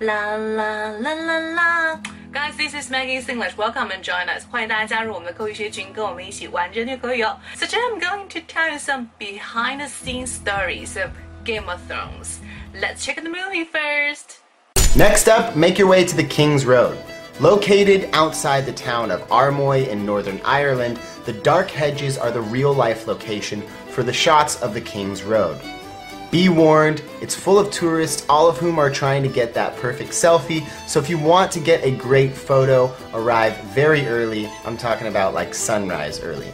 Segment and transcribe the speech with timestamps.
[0.00, 2.00] 啦啦啦啦啦。
[2.32, 3.56] Guys, this is Maggie English.
[3.56, 4.44] Welcome and join us.
[4.50, 7.38] 欢迎大家加入我们的口语学群，跟我们一起玩着虐口语哦。
[7.56, 11.10] So today I'm going to tell you some behind the scenes stories of
[11.44, 12.38] Game of Thrones.
[12.74, 14.38] Let's check the movie first.
[14.96, 16.96] Next up, make your way to the King's Road.
[17.40, 22.72] Located outside the town of Armoy in Northern Ireland, the Dark Hedges are the real
[22.72, 25.58] life location for the shots of the King's Road.
[26.32, 30.12] Be warned, it's full of tourists, all of whom are trying to get that perfect
[30.12, 30.66] selfie.
[30.88, 34.48] So if you want to get a great photo, arrive very early.
[34.64, 36.46] I'm talking about like sunrise early.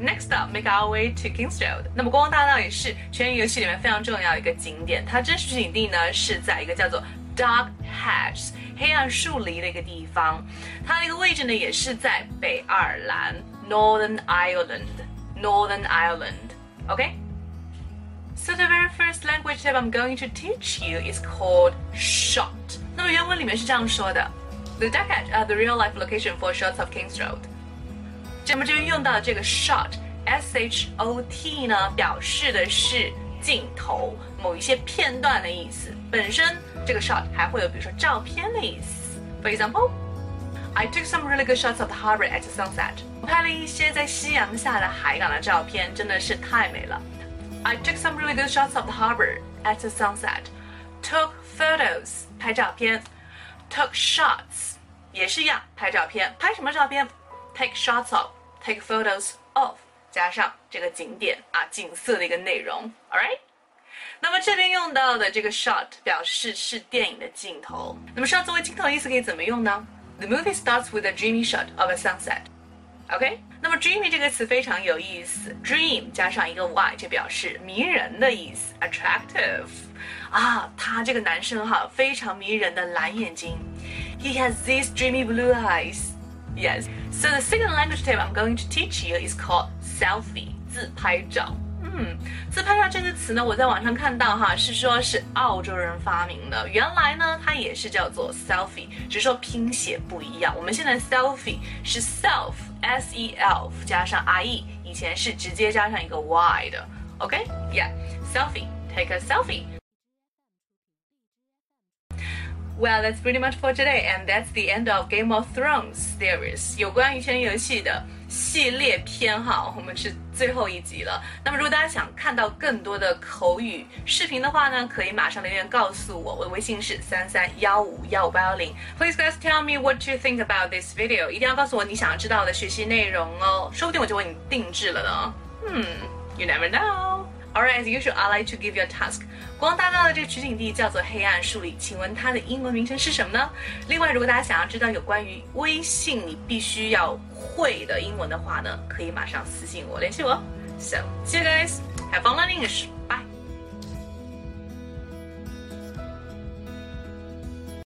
[0.00, 1.84] Next up, make our way to Kings Road。
[1.94, 5.04] 那么光大道也是全游戏里面非常重要的一个景点。
[5.06, 7.00] 它真实取景地呢是在一个叫做
[7.36, 10.44] Dark Hedge 黑暗树林的一个地方。
[10.84, 13.36] 它的一个位置呢也是在北爱尔兰
[13.68, 14.88] Northern Ireland
[15.40, 17.23] Northern Ireland。OK。
[18.35, 22.49] so the very first language that I'm going to teach you is called shot.
[22.95, 24.29] 那么原文里面是这样说的
[24.79, 27.39] ：The Dark Hedges are uh, the real life location for shots of King's Road。
[28.47, 29.91] 那么这边用到这个 shot
[30.25, 35.93] s h o t 呢，表示的是镜头某一些片段的意思。
[36.11, 39.19] 本身这个 shot 还会有比如说照片的意思。
[39.41, 39.89] For example。
[40.77, 42.95] I took some really good shots of the harbor at sunset。
[43.21, 47.01] 我拍了一些在夕阳下的海港的照片，真的是太美了。
[47.64, 50.44] I took some really good shots of the harbor at the sunset.
[51.02, 53.02] Took photos 拍照片，
[53.70, 54.76] took shots
[55.12, 57.06] 也是一样拍照片，拍什么照片？
[57.54, 58.30] Take shots of,
[58.64, 59.76] take photos of
[60.10, 63.38] 加上这个景点啊景色的一个内容，All right。
[64.20, 67.96] 那么这边用到的这个 shot 表示是电影的镜头。
[68.14, 69.86] 那么 shot 作为镜头的意思可以怎么用呢？
[70.18, 72.42] The movie starts with a dreamy shot of a sunset.
[73.11, 79.67] OK，那么 dreamy 这个词非常有意思，dream 加上一个 y 就表示迷人的意思，attractive。
[80.31, 83.59] 啊，他这个男生哈非常迷人的蓝眼睛
[84.19, 86.13] ，He has these dreamy blue eyes.
[86.55, 86.87] Yes.
[87.11, 91.55] So the second language tip I'm going to teach you is called selfie，自拍照。
[91.97, 92.17] 嗯，
[92.51, 96.67] 自拍照这个词呢，我在网上看到哈，是说是澳洲人发明的。
[96.67, 100.53] 原来呢，它也是叫做 selfie，只是说拼写不一样。
[100.57, 106.85] 我们现在 selfie 是 self s e l f 加上 i e，以前是直接加上一个 y 的。
[107.19, 109.63] OK，yeah，selfie，take a selfie。
[112.77, 121.21] Well, that's pretty much for today, and that's the end of Game of Thrones series 有关于《权力游戏》的系列篇哈，我们是最后一集了。
[121.43, 128.73] 那么，如果大家想看到更多的口语视频的话呢，可以马上留言告诉我，我的微信是三三幺五幺五八幺零。
[128.97, 135.33] Please guys tell me what you think about this video，一定要告诉我你想要知道的学习内容哦，说不定我就为你定制了呢。
[135.67, 135.85] 嗯
[136.37, 137.14] ，You never know。
[137.55, 139.21] Alright, as usual, I like to give you a task.
[139.57, 143.49] 光大道的这个取景地叫做黑暗树里，请问它的英文名称是什么呢？
[143.87, 150.37] 另外，如果大家想要知道有关于微信你必须要会的英文的话呢，可以马上私信我联系我。
[150.77, 151.79] So, see you guys.
[152.11, 152.87] Have fun learning English.
[153.07, 153.24] Bye.